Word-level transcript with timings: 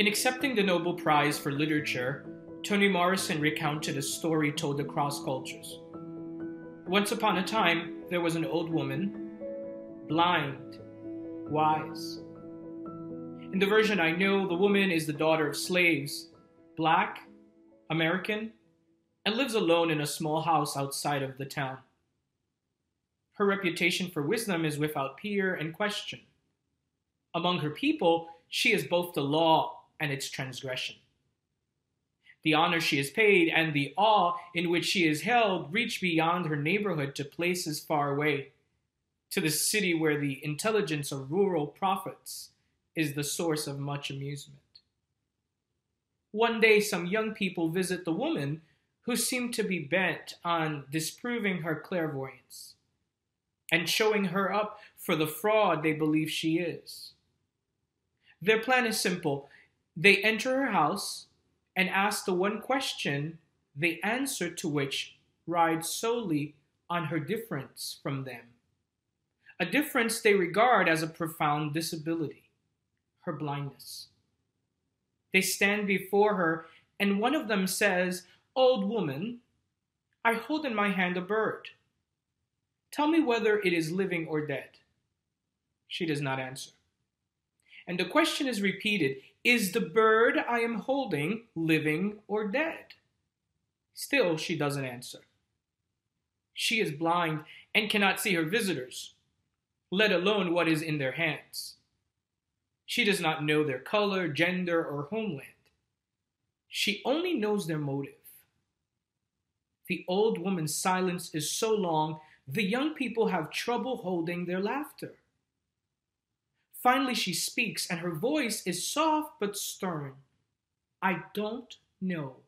In 0.00 0.06
accepting 0.06 0.54
the 0.54 0.62
Nobel 0.62 0.94
Prize 0.94 1.38
for 1.38 1.52
Literature, 1.52 2.24
Toni 2.62 2.88
Morrison 2.88 3.38
recounted 3.38 3.98
a 3.98 4.02
story 4.02 4.50
told 4.50 4.80
across 4.80 5.22
cultures. 5.22 5.80
Once 6.86 7.12
upon 7.12 7.36
a 7.36 7.42
time, 7.42 8.04
there 8.08 8.22
was 8.22 8.34
an 8.34 8.46
old 8.46 8.70
woman, 8.70 9.30
blind, 10.08 10.78
wise. 11.50 12.22
In 13.52 13.58
the 13.58 13.66
version 13.66 14.00
I 14.00 14.12
know, 14.12 14.48
the 14.48 14.54
woman 14.54 14.90
is 14.90 15.06
the 15.06 15.12
daughter 15.12 15.46
of 15.46 15.54
slaves, 15.54 16.30
black, 16.78 17.18
American, 17.90 18.52
and 19.26 19.36
lives 19.36 19.54
alone 19.54 19.90
in 19.90 20.00
a 20.00 20.06
small 20.06 20.42
house 20.42 20.76
outside 20.76 21.22
of 21.22 21.36
the 21.36 21.44
town. 21.44 21.78
Her 23.32 23.44
reputation 23.44 24.08
for 24.08 24.22
wisdom 24.22 24.64
is 24.64 24.78
without 24.78 25.16
peer 25.16 25.54
and 25.54 25.74
question. 25.74 26.20
Among 27.34 27.58
her 27.58 27.70
people, 27.70 28.28
she 28.48 28.72
is 28.72 28.84
both 28.84 29.14
the 29.14 29.22
law 29.22 29.80
and 29.98 30.12
its 30.12 30.30
transgression. 30.30 30.96
The 32.42 32.54
honor 32.54 32.80
she 32.80 32.98
is 32.98 33.10
paid 33.10 33.48
and 33.48 33.74
the 33.74 33.92
awe 33.96 34.36
in 34.54 34.70
which 34.70 34.86
she 34.86 35.06
is 35.06 35.22
held 35.22 35.72
reach 35.72 36.00
beyond 36.00 36.46
her 36.46 36.56
neighborhood 36.56 37.14
to 37.16 37.24
places 37.24 37.80
far 37.80 38.14
away, 38.14 38.52
to 39.30 39.40
the 39.40 39.50
city 39.50 39.94
where 39.94 40.18
the 40.18 40.42
intelligence 40.44 41.12
of 41.12 41.32
rural 41.32 41.66
prophets 41.66 42.50
is 42.94 43.14
the 43.14 43.24
source 43.24 43.66
of 43.66 43.78
much 43.78 44.10
amusement. 44.10 44.60
One 46.32 46.60
day, 46.60 46.80
some 46.80 47.06
young 47.06 47.34
people 47.34 47.70
visit 47.70 48.04
the 48.04 48.12
woman 48.12 48.62
who 49.02 49.16
seemed 49.16 49.54
to 49.54 49.62
be 49.62 49.80
bent 49.80 50.34
on 50.44 50.84
disproving 50.90 51.62
her 51.62 51.74
clairvoyance 51.74 52.74
and 53.72 53.88
showing 53.88 54.26
her 54.26 54.52
up 54.52 54.78
for 54.96 55.16
the 55.16 55.26
fraud 55.26 55.82
they 55.82 55.92
believe 55.92 56.30
she 56.30 56.58
is. 56.58 57.12
Their 58.42 58.60
plan 58.60 58.86
is 58.86 59.00
simple 59.00 59.48
they 59.96 60.18
enter 60.18 60.54
her 60.62 60.70
house 60.70 61.26
and 61.74 61.88
ask 61.90 62.24
the 62.24 62.32
one 62.32 62.60
question, 62.60 63.38
the 63.74 64.02
answer 64.02 64.50
to 64.50 64.68
which 64.68 65.16
rides 65.46 65.88
solely 65.88 66.54
on 66.88 67.06
her 67.06 67.18
difference 67.18 67.98
from 68.02 68.24
them. 68.24 68.42
A 69.58 69.66
difference 69.66 70.20
they 70.20 70.34
regard 70.34 70.88
as 70.88 71.02
a 71.02 71.06
profound 71.06 71.74
disability 71.74 72.44
her 73.22 73.32
blindness. 73.32 74.09
They 75.32 75.40
stand 75.40 75.86
before 75.86 76.34
her, 76.34 76.66
and 76.98 77.20
one 77.20 77.34
of 77.34 77.48
them 77.48 77.66
says, 77.66 78.24
Old 78.56 78.88
woman, 78.88 79.38
I 80.24 80.34
hold 80.34 80.66
in 80.66 80.74
my 80.74 80.90
hand 80.90 81.16
a 81.16 81.20
bird. 81.20 81.70
Tell 82.90 83.06
me 83.06 83.20
whether 83.20 83.60
it 83.60 83.72
is 83.72 83.92
living 83.92 84.26
or 84.26 84.46
dead. 84.46 84.70
She 85.88 86.06
does 86.06 86.20
not 86.20 86.40
answer. 86.40 86.72
And 87.86 87.98
the 87.98 88.04
question 88.04 88.46
is 88.46 88.60
repeated 88.60 89.18
Is 89.44 89.72
the 89.72 89.80
bird 89.80 90.36
I 90.48 90.60
am 90.60 90.76
holding 90.76 91.44
living 91.54 92.18
or 92.28 92.48
dead? 92.48 92.94
Still, 93.94 94.36
she 94.36 94.56
doesn't 94.56 94.84
answer. 94.84 95.20
She 96.54 96.80
is 96.80 96.90
blind 96.90 97.40
and 97.74 97.90
cannot 97.90 98.20
see 98.20 98.34
her 98.34 98.44
visitors, 98.44 99.14
let 99.90 100.12
alone 100.12 100.52
what 100.52 100.68
is 100.68 100.82
in 100.82 100.98
their 100.98 101.12
hands. 101.12 101.76
She 102.90 103.04
does 103.04 103.20
not 103.20 103.44
know 103.44 103.62
their 103.62 103.78
color, 103.78 104.26
gender, 104.26 104.84
or 104.84 105.04
homeland. 105.04 105.70
She 106.68 107.00
only 107.04 107.34
knows 107.34 107.68
their 107.68 107.78
motive. 107.78 108.14
The 109.86 110.04
old 110.08 110.38
woman's 110.38 110.74
silence 110.74 111.32
is 111.32 111.52
so 111.52 111.72
long, 111.72 112.18
the 112.48 112.64
young 112.64 112.94
people 112.94 113.28
have 113.28 113.52
trouble 113.52 113.98
holding 113.98 114.44
their 114.44 114.58
laughter. 114.58 115.12
Finally, 116.82 117.14
she 117.14 117.32
speaks, 117.32 117.88
and 117.88 118.00
her 118.00 118.10
voice 118.10 118.66
is 118.66 118.84
soft 118.84 119.34
but 119.38 119.56
stern. 119.56 120.14
I 121.00 121.22
don't 121.32 121.72
know, 122.00 122.38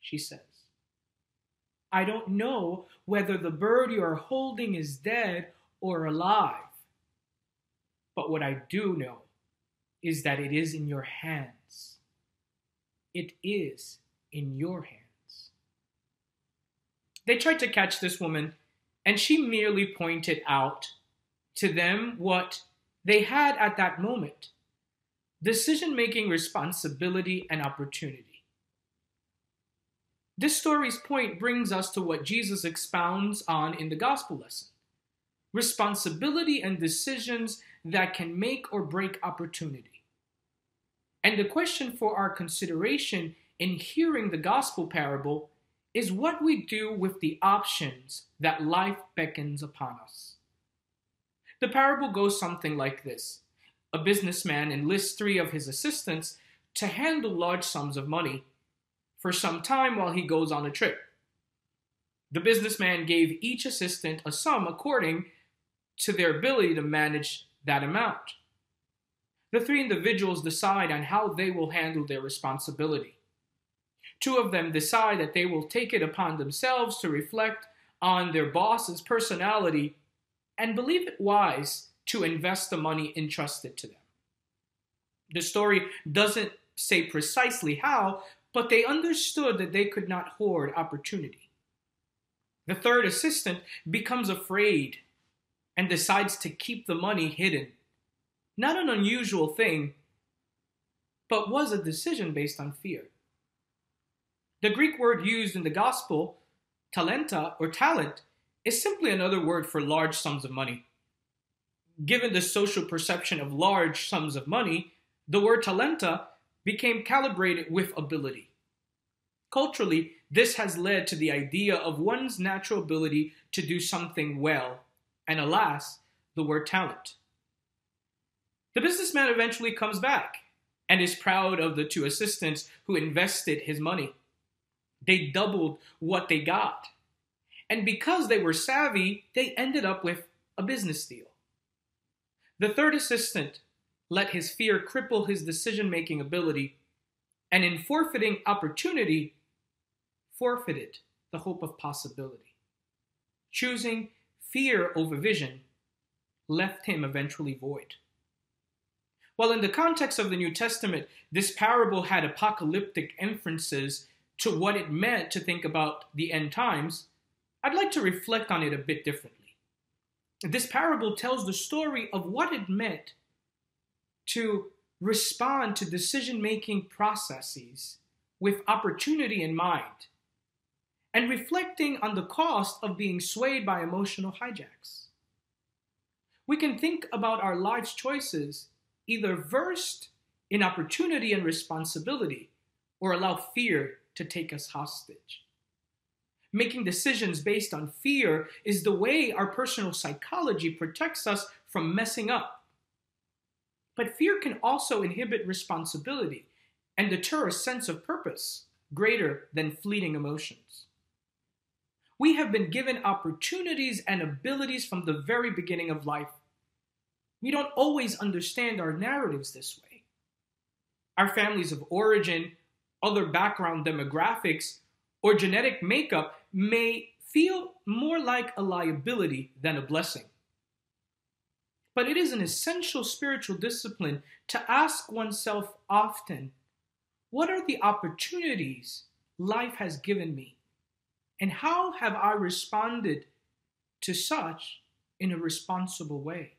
she 0.00 0.18
says. 0.18 0.40
I 1.92 2.02
don't 2.02 2.30
know 2.30 2.86
whether 3.04 3.38
the 3.38 3.52
bird 3.52 3.92
you 3.92 4.02
are 4.02 4.16
holding 4.16 4.74
is 4.74 4.96
dead 4.96 5.52
or 5.80 6.06
alive. 6.06 6.64
But 8.16 8.28
what 8.28 8.42
I 8.42 8.62
do 8.68 8.96
know 8.96 9.18
is 10.02 10.22
that 10.22 10.40
it 10.40 10.52
is 10.52 10.74
in 10.74 10.86
your 10.86 11.02
hands. 11.02 11.96
It 13.14 13.32
is 13.42 13.98
in 14.32 14.56
your 14.56 14.82
hands. 14.82 15.50
They 17.26 17.36
tried 17.36 17.58
to 17.60 17.68
catch 17.68 18.00
this 18.00 18.20
woman, 18.20 18.54
and 19.04 19.18
she 19.18 19.38
merely 19.38 19.94
pointed 19.96 20.40
out 20.46 20.86
to 21.56 21.72
them 21.72 22.14
what 22.18 22.62
they 23.04 23.22
had 23.22 23.56
at 23.58 23.76
that 23.76 24.00
moment 24.00 24.50
decision 25.42 25.94
making 25.94 26.28
responsibility 26.28 27.46
and 27.48 27.62
opportunity. 27.62 28.42
This 30.36 30.56
story's 30.56 30.96
point 30.96 31.38
brings 31.38 31.72
us 31.72 31.90
to 31.92 32.02
what 32.02 32.24
Jesus 32.24 32.64
expounds 32.64 33.42
on 33.48 33.74
in 33.74 33.88
the 33.88 33.96
gospel 33.96 34.38
lesson 34.38 34.68
responsibility 35.54 36.62
and 36.62 36.78
decisions 36.78 37.62
that 37.84 38.14
can 38.14 38.38
make 38.38 38.72
or 38.72 38.82
break 38.82 39.18
opportunity. 39.22 40.02
And 41.24 41.38
the 41.38 41.44
question 41.44 41.92
for 41.92 42.16
our 42.16 42.30
consideration 42.30 43.34
in 43.58 43.70
hearing 43.70 44.30
the 44.30 44.36
gospel 44.38 44.86
parable 44.86 45.50
is 45.94 46.12
what 46.12 46.42
we 46.42 46.64
do 46.64 46.92
with 46.92 47.20
the 47.20 47.38
options 47.42 48.26
that 48.38 48.62
life 48.62 48.98
beckons 49.16 49.62
upon 49.62 49.96
us. 50.02 50.34
The 51.60 51.68
parable 51.68 52.12
goes 52.12 52.38
something 52.38 52.76
like 52.76 53.02
this 53.02 53.40
A 53.92 53.98
businessman 53.98 54.70
enlists 54.70 55.16
three 55.16 55.38
of 55.38 55.50
his 55.50 55.66
assistants 55.66 56.36
to 56.74 56.86
handle 56.86 57.32
large 57.32 57.64
sums 57.64 57.96
of 57.96 58.06
money 58.06 58.44
for 59.18 59.32
some 59.32 59.62
time 59.62 59.96
while 59.96 60.12
he 60.12 60.22
goes 60.22 60.52
on 60.52 60.66
a 60.66 60.70
trip. 60.70 61.00
The 62.30 62.40
businessman 62.40 63.06
gave 63.06 63.38
each 63.40 63.66
assistant 63.66 64.22
a 64.24 64.30
sum 64.30 64.66
according 64.68 65.24
to 65.98 66.12
their 66.12 66.38
ability 66.38 66.74
to 66.74 66.82
manage 66.82 67.47
that 67.68 67.84
amount. 67.84 68.34
The 69.52 69.60
three 69.60 69.80
individuals 69.80 70.42
decide 70.42 70.90
on 70.90 71.04
how 71.04 71.28
they 71.28 71.50
will 71.50 71.70
handle 71.70 72.06
their 72.06 72.20
responsibility. 72.20 73.14
Two 74.20 74.36
of 74.36 74.50
them 74.50 74.72
decide 74.72 75.20
that 75.20 75.32
they 75.32 75.46
will 75.46 75.62
take 75.62 75.92
it 75.92 76.02
upon 76.02 76.36
themselves 76.36 76.98
to 76.98 77.08
reflect 77.08 77.66
on 78.02 78.32
their 78.32 78.50
boss's 78.50 79.00
personality 79.00 79.96
and 80.58 80.74
believe 80.74 81.06
it 81.06 81.20
wise 81.20 81.88
to 82.06 82.24
invest 82.24 82.70
the 82.70 82.76
money 82.76 83.12
entrusted 83.16 83.76
to 83.76 83.86
them. 83.86 83.96
The 85.32 85.40
story 85.40 85.82
doesn't 86.10 86.52
say 86.74 87.04
precisely 87.04 87.76
how, 87.76 88.22
but 88.52 88.70
they 88.70 88.84
understood 88.84 89.58
that 89.58 89.72
they 89.72 89.86
could 89.86 90.08
not 90.08 90.30
hoard 90.30 90.72
opportunity. 90.76 91.50
The 92.66 92.74
third 92.74 93.04
assistant 93.06 93.60
becomes 93.88 94.28
afraid 94.28 94.98
and 95.78 95.88
decides 95.88 96.36
to 96.36 96.50
keep 96.50 96.86
the 96.86 96.94
money 96.94 97.28
hidden. 97.28 97.68
Not 98.56 98.76
an 98.76 98.88
unusual 98.88 99.46
thing, 99.46 99.94
but 101.30 101.48
was 101.48 101.70
a 101.70 101.82
decision 101.82 102.34
based 102.34 102.58
on 102.58 102.72
fear. 102.72 103.04
The 104.60 104.70
Greek 104.70 104.98
word 104.98 105.24
used 105.24 105.54
in 105.54 105.62
the 105.62 105.70
gospel, 105.70 106.38
talenta 106.92 107.54
or 107.60 107.68
talent, 107.68 108.22
is 108.64 108.82
simply 108.82 109.12
another 109.12 109.40
word 109.40 109.66
for 109.66 109.80
large 109.80 110.16
sums 110.16 110.44
of 110.44 110.50
money. 110.50 110.84
Given 112.04 112.32
the 112.32 112.42
social 112.42 112.84
perception 112.84 113.40
of 113.40 113.52
large 113.52 114.08
sums 114.08 114.34
of 114.34 114.48
money, 114.48 114.94
the 115.28 115.40
word 115.40 115.62
talenta 115.62 116.22
became 116.64 117.04
calibrated 117.04 117.70
with 117.70 117.96
ability. 117.96 118.50
Culturally, 119.52 120.14
this 120.28 120.56
has 120.56 120.76
led 120.76 121.06
to 121.06 121.16
the 121.16 121.30
idea 121.30 121.76
of 121.76 122.00
one's 122.00 122.40
natural 122.40 122.82
ability 122.82 123.34
to 123.52 123.62
do 123.62 123.78
something 123.78 124.40
well, 124.40 124.80
and 125.28 125.38
alas, 125.38 126.00
the 126.34 126.42
word 126.42 126.66
talent. 126.66 127.14
The 128.74 128.80
businessman 128.80 129.28
eventually 129.28 129.72
comes 129.72 129.98
back 129.98 130.36
and 130.88 131.00
is 131.00 131.14
proud 131.14 131.60
of 131.60 131.76
the 131.76 131.84
two 131.84 132.04
assistants 132.04 132.68
who 132.86 132.96
invested 132.96 133.62
his 133.62 133.78
money. 133.78 134.14
They 135.06 135.26
doubled 135.26 135.78
what 135.98 136.28
they 136.28 136.40
got. 136.40 136.86
And 137.70 137.84
because 137.84 138.28
they 138.28 138.38
were 138.38 138.52
savvy, 138.54 139.24
they 139.34 139.50
ended 139.52 139.84
up 139.84 140.02
with 140.02 140.28
a 140.56 140.62
business 140.62 141.04
deal. 141.06 141.26
The 142.58 142.70
third 142.70 142.94
assistant 142.94 143.60
let 144.10 144.30
his 144.30 144.50
fear 144.50 144.80
cripple 144.80 145.28
his 145.28 145.44
decision 145.44 145.90
making 145.90 146.20
ability, 146.20 146.76
and 147.52 147.62
in 147.62 147.82
forfeiting 147.82 148.38
opportunity, 148.46 149.34
forfeited 150.38 150.98
the 151.30 151.38
hope 151.38 151.62
of 151.62 151.76
possibility. 151.76 152.54
Choosing 153.52 154.08
fear 154.52 154.92
over 154.96 155.16
vision 155.16 155.60
left 156.48 156.86
him 156.86 157.04
eventually 157.04 157.54
void. 157.54 157.94
While 159.36 159.52
in 159.52 159.60
the 159.60 159.68
context 159.68 160.18
of 160.18 160.30
the 160.30 160.36
New 160.36 160.52
Testament, 160.52 161.06
this 161.30 161.52
parable 161.52 162.02
had 162.02 162.24
apocalyptic 162.24 163.14
inferences, 163.20 164.08
to 164.38 164.56
what 164.56 164.76
it 164.76 164.90
meant 164.90 165.30
to 165.32 165.40
think 165.40 165.64
about 165.64 166.04
the 166.14 166.32
end 166.32 166.52
times, 166.52 167.06
I'd 167.62 167.74
like 167.74 167.90
to 167.92 168.00
reflect 168.00 168.50
on 168.50 168.62
it 168.62 168.72
a 168.72 168.78
bit 168.78 169.04
differently. 169.04 169.56
This 170.42 170.66
parable 170.66 171.16
tells 171.16 171.44
the 171.44 171.52
story 171.52 172.08
of 172.12 172.26
what 172.26 172.52
it 172.52 172.68
meant 172.68 173.14
to 174.26 174.70
respond 175.00 175.76
to 175.76 175.90
decision 175.90 176.40
making 176.40 176.86
processes 176.86 177.98
with 178.40 178.62
opportunity 178.68 179.42
in 179.42 179.54
mind 179.54 180.06
and 181.14 181.30
reflecting 181.30 181.98
on 182.02 182.14
the 182.14 182.26
cost 182.26 182.78
of 182.82 182.98
being 182.98 183.20
swayed 183.20 183.64
by 183.64 183.82
emotional 183.82 184.32
hijacks. 184.32 185.06
We 186.46 186.56
can 186.56 186.78
think 186.78 187.06
about 187.12 187.42
our 187.42 187.56
life's 187.56 187.94
choices 187.94 188.68
either 189.06 189.36
versed 189.36 190.08
in 190.50 190.62
opportunity 190.62 191.32
and 191.32 191.44
responsibility 191.44 192.50
or 193.00 193.12
allow 193.12 193.36
fear 193.54 193.98
to 194.14 194.24
take 194.24 194.52
us 194.52 194.70
hostage. 194.70 195.44
Making 196.52 196.84
decisions 196.84 197.40
based 197.40 197.74
on 197.74 197.92
fear 198.02 198.48
is 198.64 198.82
the 198.82 198.94
way 198.94 199.32
our 199.32 199.48
personal 199.48 199.92
psychology 199.92 200.70
protects 200.70 201.26
us 201.26 201.46
from 201.68 201.94
messing 201.94 202.30
up. 202.30 202.64
But 203.96 204.16
fear 204.16 204.40
can 204.40 204.58
also 204.62 205.02
inhibit 205.02 205.46
responsibility 205.46 206.46
and 206.96 207.10
deter 207.10 207.48
a 207.48 207.52
sense 207.52 207.88
of 207.88 208.04
purpose 208.04 208.64
greater 208.94 209.48
than 209.52 209.70
fleeting 209.70 210.14
emotions. 210.14 210.86
We 212.18 212.34
have 212.34 212.50
been 212.50 212.70
given 212.70 213.04
opportunities 213.04 214.02
and 214.06 214.20
abilities 214.22 214.84
from 214.84 215.04
the 215.04 215.22
very 215.26 215.50
beginning 215.50 215.90
of 215.90 216.06
life. 216.06 216.28
We 217.40 217.50
don't 217.50 217.72
always 217.76 218.18
understand 218.18 218.80
our 218.80 218.92
narratives 218.92 219.52
this 219.52 219.78
way. 219.82 220.02
Our 221.16 221.28
families 221.28 221.70
of 221.72 221.84
origin, 221.90 222.52
other 223.02 223.26
background 223.26 223.86
demographics, 223.86 224.78
or 225.22 225.34
genetic 225.34 225.82
makeup 225.82 226.40
may 226.52 227.10
feel 227.24 227.74
more 227.86 228.18
like 228.18 228.52
a 228.56 228.62
liability 228.62 229.52
than 229.60 229.76
a 229.76 229.82
blessing. 229.82 230.24
But 231.94 232.08
it 232.08 232.16
is 232.16 232.32
an 232.32 232.40
essential 232.40 233.04
spiritual 233.04 233.56
discipline 233.56 234.22
to 234.48 234.70
ask 234.70 235.10
oneself 235.10 235.74
often 235.90 236.52
what 237.30 237.50
are 237.50 237.66
the 237.66 237.82
opportunities 237.82 239.04
life 239.38 239.74
has 239.74 239.98
given 239.98 240.34
me? 240.34 240.57
And 241.40 241.52
how 241.52 241.92
have 241.92 242.14
I 242.14 242.32
responded 242.32 243.26
to 244.02 244.14
such 244.14 244.82
in 245.20 245.32
a 245.32 245.36
responsible 245.36 246.20
way? 246.20 246.54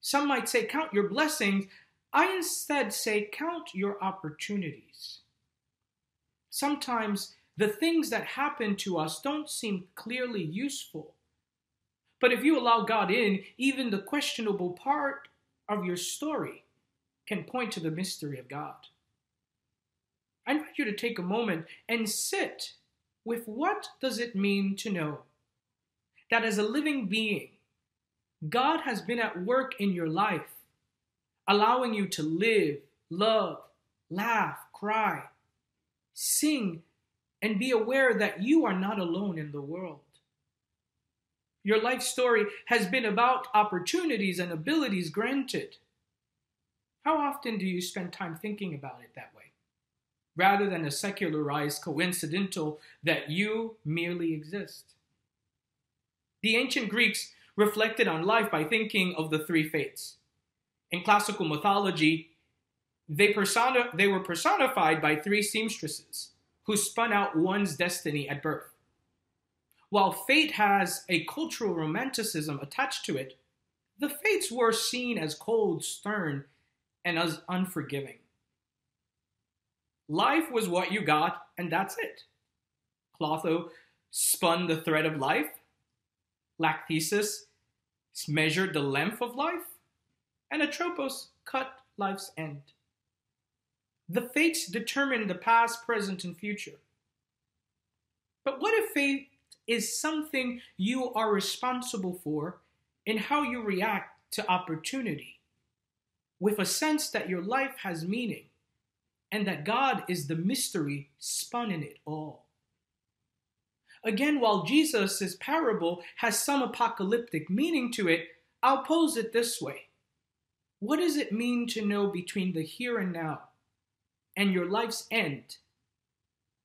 Some 0.00 0.28
might 0.28 0.48
say, 0.48 0.64
Count 0.64 0.92
your 0.92 1.08
blessings. 1.08 1.66
I 2.12 2.34
instead 2.34 2.92
say, 2.92 3.28
Count 3.32 3.74
your 3.74 4.02
opportunities. 4.02 5.20
Sometimes 6.50 7.34
the 7.56 7.68
things 7.68 8.10
that 8.10 8.24
happen 8.24 8.76
to 8.76 8.98
us 8.98 9.20
don't 9.20 9.48
seem 9.48 9.84
clearly 9.94 10.42
useful. 10.42 11.14
But 12.20 12.32
if 12.32 12.44
you 12.44 12.58
allow 12.58 12.84
God 12.84 13.10
in, 13.10 13.42
even 13.58 13.90
the 13.90 13.98
questionable 13.98 14.70
part 14.70 15.28
of 15.68 15.84
your 15.84 15.96
story 15.96 16.64
can 17.26 17.44
point 17.44 17.72
to 17.72 17.80
the 17.80 17.90
mystery 17.90 18.38
of 18.38 18.48
God. 18.48 18.74
I 20.46 20.52
invite 20.52 20.78
you 20.78 20.84
to 20.84 20.94
take 20.94 21.18
a 21.18 21.22
moment 21.22 21.66
and 21.88 22.08
sit 22.08 22.72
with 23.24 23.46
what 23.46 23.88
does 24.00 24.18
it 24.18 24.36
mean 24.36 24.76
to 24.76 24.90
know 24.90 25.20
that 26.30 26.44
as 26.44 26.58
a 26.58 26.62
living 26.62 27.06
being, 27.06 27.50
God 28.48 28.80
has 28.80 29.00
been 29.00 29.18
at 29.18 29.42
work 29.42 29.80
in 29.80 29.92
your 29.92 30.08
life, 30.08 30.56
allowing 31.48 31.94
you 31.94 32.06
to 32.08 32.22
live, 32.22 32.78
love, 33.08 33.60
laugh, 34.10 34.58
cry, 34.72 35.24
sing, 36.12 36.82
and 37.40 37.58
be 37.58 37.70
aware 37.70 38.14
that 38.14 38.42
you 38.42 38.64
are 38.66 38.78
not 38.78 38.98
alone 38.98 39.38
in 39.38 39.52
the 39.52 39.60
world. 39.60 40.00
Your 41.62 41.80
life 41.80 42.02
story 42.02 42.44
has 42.66 42.86
been 42.86 43.06
about 43.06 43.46
opportunities 43.54 44.38
and 44.38 44.52
abilities 44.52 45.08
granted. 45.08 45.76
How 47.04 47.18
often 47.18 47.58
do 47.58 47.66
you 47.66 47.80
spend 47.80 48.12
time 48.12 48.36
thinking 48.36 48.74
about 48.74 49.00
it 49.02 49.10
that 49.14 49.30
way? 49.36 49.43
Rather 50.36 50.68
than 50.68 50.84
a 50.84 50.90
secularized 50.90 51.82
coincidental 51.82 52.80
that 53.02 53.30
you 53.30 53.76
merely 53.84 54.32
exist. 54.32 54.94
The 56.42 56.56
ancient 56.56 56.88
Greeks 56.88 57.32
reflected 57.56 58.08
on 58.08 58.24
life 58.24 58.50
by 58.50 58.64
thinking 58.64 59.14
of 59.16 59.30
the 59.30 59.38
three 59.38 59.68
fates. 59.68 60.16
In 60.90 61.02
classical 61.02 61.46
mythology, 61.46 62.30
they, 63.08 63.32
persona- 63.32 63.90
they 63.94 64.08
were 64.08 64.20
personified 64.20 65.00
by 65.00 65.16
three 65.16 65.42
seamstresses 65.42 66.30
who 66.64 66.76
spun 66.76 67.12
out 67.12 67.36
one's 67.36 67.76
destiny 67.76 68.28
at 68.28 68.42
birth. 68.42 68.74
While 69.90 70.12
fate 70.12 70.52
has 70.52 71.04
a 71.08 71.24
cultural 71.24 71.74
romanticism 71.74 72.58
attached 72.60 73.04
to 73.06 73.16
it, 73.16 73.38
the 73.98 74.08
fates 74.08 74.50
were 74.50 74.72
seen 74.72 75.18
as 75.18 75.34
cold, 75.34 75.84
stern, 75.84 76.46
and 77.04 77.18
as 77.18 77.40
unforgiving. 77.48 78.18
Life 80.08 80.50
was 80.50 80.68
what 80.68 80.92
you 80.92 81.00
got, 81.00 81.46
and 81.56 81.72
that's 81.72 81.96
it. 81.98 82.24
Clotho 83.18 83.70
spun 84.10 84.66
the 84.66 84.76
thread 84.76 85.06
of 85.06 85.18
life. 85.18 85.48
Lachesis 86.60 87.46
measured 88.28 88.74
the 88.74 88.80
length 88.80 89.22
of 89.22 89.34
life. 89.34 89.64
And 90.50 90.62
Atropos 90.62 91.28
cut 91.44 91.72
life's 91.96 92.32
end. 92.36 92.60
The 94.08 94.28
fates 94.34 94.66
determine 94.66 95.26
the 95.26 95.34
past, 95.34 95.84
present, 95.86 96.24
and 96.24 96.36
future. 96.36 96.78
But 98.44 98.60
what 98.60 98.74
if 98.74 98.90
fate 98.90 99.30
is 99.66 99.98
something 99.98 100.60
you 100.76 101.12
are 101.14 101.32
responsible 101.32 102.20
for 102.22 102.58
in 103.06 103.16
how 103.16 103.42
you 103.42 103.62
react 103.62 104.10
to 104.32 104.50
opportunity, 104.50 105.38
with 106.40 106.58
a 106.58 106.66
sense 106.66 107.08
that 107.10 107.28
your 107.28 107.40
life 107.40 107.76
has 107.78 108.04
meaning 108.04 108.44
and 109.34 109.48
that 109.48 109.64
God 109.64 110.04
is 110.08 110.28
the 110.28 110.36
mystery 110.36 111.10
spun 111.18 111.72
in 111.72 111.82
it 111.82 111.98
all? 112.06 112.46
Again, 114.04 114.38
while 114.38 114.62
Jesus' 114.62 115.36
parable 115.40 116.02
has 116.18 116.38
some 116.38 116.62
apocalyptic 116.62 117.50
meaning 117.50 117.90
to 117.94 118.06
it, 118.06 118.28
I'll 118.62 118.84
pose 118.84 119.16
it 119.16 119.32
this 119.32 119.60
way 119.60 119.88
What 120.78 121.00
does 121.00 121.16
it 121.16 121.32
mean 121.32 121.66
to 121.68 121.84
know 121.84 122.06
between 122.06 122.52
the 122.52 122.62
here 122.62 122.98
and 122.98 123.12
now? 123.12 123.40
and 124.36 124.52
your 124.52 124.68
life's 124.68 125.06
end 125.10 125.58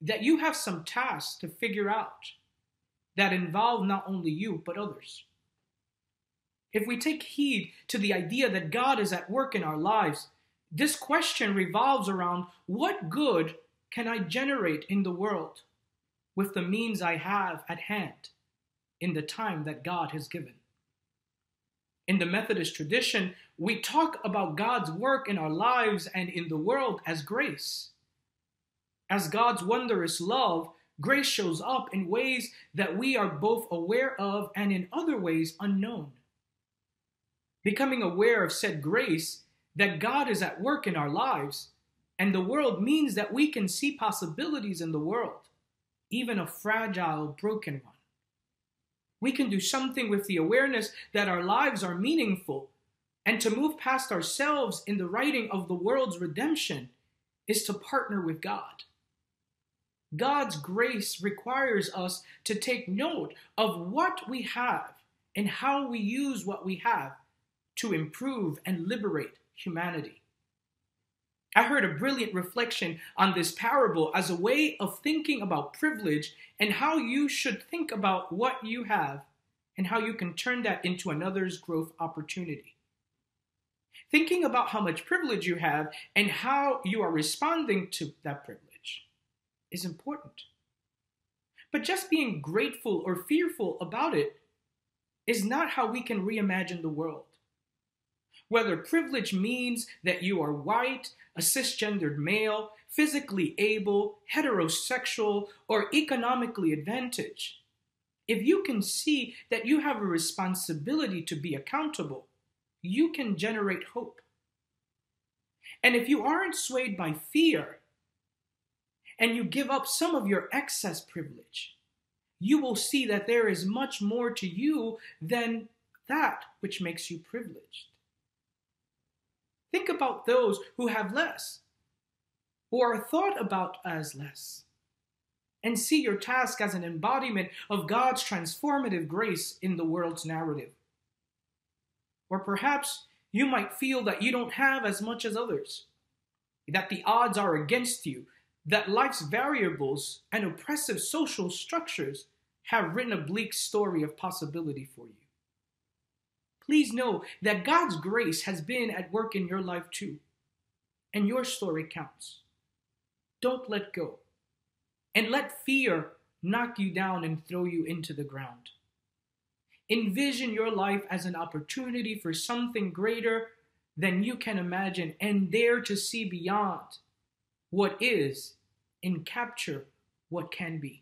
that 0.02 0.24
you 0.24 0.38
have 0.38 0.56
some 0.56 0.84
tasks 0.84 1.38
to 1.38 1.48
figure 1.48 1.90
out 1.90 2.34
that 3.16 3.34
involve 3.34 3.86
not 3.86 4.06
only 4.08 4.32
you, 4.32 4.64
but 4.66 4.78
others. 4.78 5.26
If 6.72 6.88
we 6.88 6.98
take 6.98 7.24
heed 7.24 7.74
to 7.90 7.98
the 7.98 8.14
idea 8.14 8.50
that 8.50 8.72
God 8.72 9.00
is 9.00 9.12
at 9.12 9.30
work 9.30 9.56
in 9.56 9.64
our 9.64 9.78
lives, 9.78 10.30
this 10.72 10.96
question 10.96 11.56
revolves 11.56 12.08
around 12.08 12.46
what 12.68 13.10
good 13.10 13.56
can 13.92 14.08
I 14.08 14.20
generate 14.20 14.86
in 14.88 15.04
the 15.04 15.12
world 15.12 15.62
with 16.36 16.54
the 16.54 16.62
means 16.62 17.02
I 17.02 17.18
have 17.18 17.64
at 17.68 17.80
hand 17.80 18.30
in 19.02 19.14
the 19.14 19.22
time 19.22 19.64
that 19.64 19.84
God 19.84 20.12
has 20.12 20.28
given? 20.28 20.54
In 22.08 22.20
the 22.20 22.26
Methodist 22.26 22.76
tradition, 22.76 23.36
we 23.58 23.80
talk 23.80 24.20
about 24.24 24.58
God's 24.58 24.92
work 24.92 25.28
in 25.28 25.38
our 25.38 25.50
lives 25.50 26.08
and 26.08 26.30
in 26.30 26.48
the 26.48 26.58
world 26.58 27.02
as 27.06 27.22
grace. 27.22 27.90
As 29.10 29.28
God's 29.28 29.64
wondrous 29.64 30.22
love, 30.22 30.70
grace 31.02 31.28
shows 31.28 31.62
up 31.62 31.94
in 31.94 32.08
ways 32.08 32.52
that 32.74 32.98
we 32.98 33.16
are 33.16 33.30
both 33.30 33.68
aware 33.72 34.20
of 34.20 34.50
and 34.56 34.72
in 34.72 34.88
other 34.94 35.18
ways 35.18 35.56
unknown. 35.60 36.12
Becoming 37.64 38.02
aware 38.02 38.44
of 38.44 38.54
said 38.54 38.82
grace, 38.82 39.42
that 39.80 40.00
God 40.00 40.30
is 40.30 40.42
at 40.42 40.60
work 40.60 40.88
in 40.88 40.98
our 40.98 41.10
lives, 41.10 41.70
and 42.20 42.36
the 42.36 42.42
world 42.42 42.84
means 42.84 43.16
that 43.16 43.34
we 43.34 43.48
can 43.48 43.70
see 43.70 43.96
possibilities 43.96 44.82
in 44.82 44.92
the 44.92 45.00
world, 45.00 45.48
even 46.12 46.38
a 46.38 46.46
fragile, 46.46 47.38
broken 47.40 47.80
one. 47.86 47.94
We 49.22 49.32
can 49.32 49.50
do 49.50 49.62
something 49.62 50.10
with 50.10 50.28
the 50.28 50.36
awareness 50.36 50.92
that 51.14 51.30
our 51.30 51.42
lives 51.42 51.82
are 51.82 51.96
meaningful 51.96 52.70
and 53.26 53.40
to 53.40 53.56
move 53.56 53.78
past 53.78 54.12
ourselves 54.12 54.84
in 54.86 54.98
the 54.98 55.08
writing 55.08 55.50
of 55.50 55.70
the 55.70 55.76
world's 55.76 56.20
redemption 56.20 56.90
is 57.48 57.64
to 57.64 57.74
partner 57.74 58.20
with 58.22 58.42
God. 58.42 58.84
God's 60.14 60.58
grace 60.58 61.24
requires 61.24 61.90
us 61.94 62.24
to 62.44 62.56
take 62.56 62.90
note 62.90 63.34
of 63.58 63.80
what 63.92 64.30
we 64.30 64.42
have 64.42 64.92
and 65.38 65.48
how 65.48 65.88
we 65.88 66.00
use 66.00 66.46
what 66.46 66.66
we 66.66 66.82
have 66.84 67.14
to 67.78 67.94
improve 67.94 68.60
and 68.66 68.90
liberate 68.90 69.36
humanity. 69.64 70.22
I 71.56 71.64
heard 71.64 71.84
a 71.84 71.98
brilliant 71.98 72.34
reflection 72.34 73.00
on 73.18 73.34
this 73.34 73.52
parable 73.52 74.12
as 74.14 74.30
a 74.30 74.36
way 74.36 74.78
of 74.80 75.00
thinking 75.00 75.42
about 75.42 75.74
privilege 75.74 76.36
and 76.60 76.74
how 76.74 76.98
you 76.98 77.28
should 77.28 77.64
think 77.64 77.92
about 77.92 78.32
what 78.32 78.64
you 78.64 78.84
have 78.84 79.22
and 79.78 79.88
how 79.88 80.00
you 80.00 80.14
can 80.14 80.34
turn 80.34 80.64
that 80.64 80.84
into 80.86 81.10
another's 81.10 81.58
growth 81.58 81.92
opportunity 82.00 82.76
thinking 84.12 84.44
about 84.44 84.70
how 84.70 84.82
much 84.82 85.06
privilege 85.06 85.46
you 85.46 85.56
have 85.56 85.92
and 86.16 86.30
how 86.30 86.82
you 86.84 87.02
are 87.02 87.12
responding 87.12 87.90
to 87.92 88.14
that 88.24 88.44
privilege 88.46 89.08
is 89.72 89.86
important. 89.86 90.34
But 91.72 91.84
just 91.84 92.10
being 92.10 92.42
grateful 92.42 93.04
or 93.06 93.16
fearful 93.16 93.78
about 93.80 94.16
it 94.16 94.38
is 95.28 95.46
not 95.46 95.72
how 95.72 95.92
we 95.92 96.02
can 96.02 96.26
reimagine 96.26 96.82
the 96.82 96.90
world. 96.90 97.26
Whether 98.50 98.78
privilege 98.78 99.34
means 99.34 99.88
that 100.04 100.24
you 100.24 100.42
are 100.42 100.52
white, 100.52 101.10
a 101.36 101.42
cisgendered 101.42 102.18
male, 102.18 102.72
physically 102.88 103.56
able, 103.60 104.18
heterosexual, 104.36 105.48
or 105.68 105.88
economically 105.94 106.74
advantaged, 106.74 107.60
if 108.28 108.44
you 108.44 108.64
can 108.64 108.82
see 108.82 109.36
that 109.50 109.66
you 109.66 109.80
have 109.80 109.98
a 109.98 110.06
responsibility 110.06 111.22
to 111.24 111.36
be 111.36 111.56
accountable, 111.56 112.28
you 112.82 113.12
can 113.12 113.38
generate 113.38 113.84
hope. 113.94 114.22
And 115.84 115.96
if 115.96 116.10
you 116.10 116.24
aren't 116.24 116.56
swayed 116.56 116.98
by 116.98 117.14
fear 117.14 117.80
and 119.18 119.36
you 119.36 119.44
give 119.44 119.70
up 119.70 119.88
some 119.88 120.16
of 120.16 120.28
your 120.28 120.50
excess 120.52 121.02
privilege, 121.02 121.76
you 122.40 122.62
will 122.62 122.76
see 122.76 123.06
that 123.06 123.28
there 123.28 123.48
is 123.48 123.66
much 123.66 124.02
more 124.02 124.32
to 124.32 124.48
you 124.48 124.98
than 125.22 125.68
that 126.08 126.46
which 126.62 126.82
makes 126.82 127.12
you 127.12 127.20
privileged. 127.20 127.89
Think 129.72 129.90
about 129.90 130.26
those 130.26 130.60
who 130.78 130.88
have 130.88 131.14
less, 131.14 131.60
who 132.72 132.82
are 132.82 132.98
thought 132.98 133.40
about 133.40 133.78
as 133.86 134.16
less, 134.16 134.64
and 135.64 135.78
see 135.78 136.02
your 136.02 136.16
task 136.16 136.62
as 136.62 136.74
an 136.74 136.84
embodiment 136.84 137.50
of 137.70 137.88
God's 137.88 138.24
transformative 138.24 139.08
grace 139.08 139.58
in 139.62 139.78
the 139.78 139.86
world's 139.86 140.26
narrative. 140.26 140.72
Or 142.30 142.40
perhaps 142.40 143.06
you 143.32 143.46
might 143.46 143.74
feel 143.74 144.04
that 144.04 144.22
you 144.22 144.32
don't 144.32 144.54
have 144.54 144.86
as 144.86 145.02
much 145.02 145.26
as 145.26 145.38
others, 145.38 145.86
that 146.68 146.90
the 146.90 147.04
odds 147.06 147.38
are 147.38 147.56
against 147.56 148.06
you, 148.06 148.26
that 148.66 148.90
life's 148.90 149.22
variables 149.22 150.22
and 150.32 150.44
oppressive 150.44 151.00
social 151.00 151.50
structures 151.50 152.26
have 152.64 152.94
written 152.94 153.14
a 153.14 153.18
bleak 153.18 153.54
story 153.54 154.04
of 154.04 154.18
possibility 154.18 154.88
for 154.96 155.08
you. 155.08 155.19
Please 156.70 156.94
know 156.94 157.24
that 157.42 157.66
God's 157.66 157.96
grace 157.96 158.44
has 158.44 158.62
been 158.62 158.92
at 158.92 159.12
work 159.12 159.36
in 159.36 159.48
your 159.48 159.60
life 159.60 159.90
too, 159.90 160.18
and 161.12 161.28
your 161.28 161.44
story 161.44 161.84
counts. 161.84 162.42
Don't 163.42 163.68
let 163.68 163.92
go, 163.92 164.20
and 165.16 165.32
let 165.32 165.66
fear 165.66 166.12
knock 166.44 166.78
you 166.78 166.94
down 166.94 167.24
and 167.24 167.44
throw 167.48 167.64
you 167.66 167.86
into 167.86 168.14
the 168.14 168.24
ground. 168.24 168.70
Envision 169.90 170.54
your 170.54 170.70
life 170.70 171.02
as 171.10 171.26
an 171.26 171.36
opportunity 171.36 172.14
for 172.14 172.34
something 172.34 172.92
greater 172.92 173.48
than 173.98 174.22
you 174.22 174.36
can 174.36 174.60
imagine 174.60 175.16
and 175.20 175.50
dare 175.50 175.82
to 175.82 175.98
see 175.98 176.24
beyond 176.24 177.00
what 177.72 177.98
is 178.00 178.58
and 179.04 179.26
capture 179.26 179.88
what 180.30 180.52
can 180.52 180.80
be. 180.80 181.02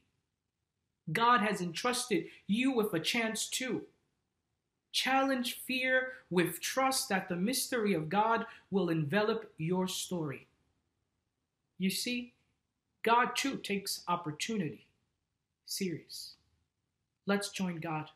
God 1.12 1.42
has 1.42 1.60
entrusted 1.60 2.28
you 2.48 2.72
with 2.72 2.94
a 2.94 3.02
chance 3.02 3.50
too. 3.50 3.82
Challenge 4.98 5.62
fear 5.68 6.14
with 6.32 6.60
trust 6.60 7.08
that 7.10 7.30
the 7.30 7.36
mystery 7.36 7.94
of 7.94 8.10
God 8.10 8.48
will 8.72 8.90
envelop 8.90 9.54
your 9.60 9.88
story. 9.88 10.48
You 11.78 11.92
see, 11.92 12.34
God 13.04 13.36
too 13.36 13.58
takes 13.58 14.02
opportunity 14.08 14.88
serious. 15.68 16.34
Let's 17.28 17.50
join 17.50 17.80
God 17.80 18.10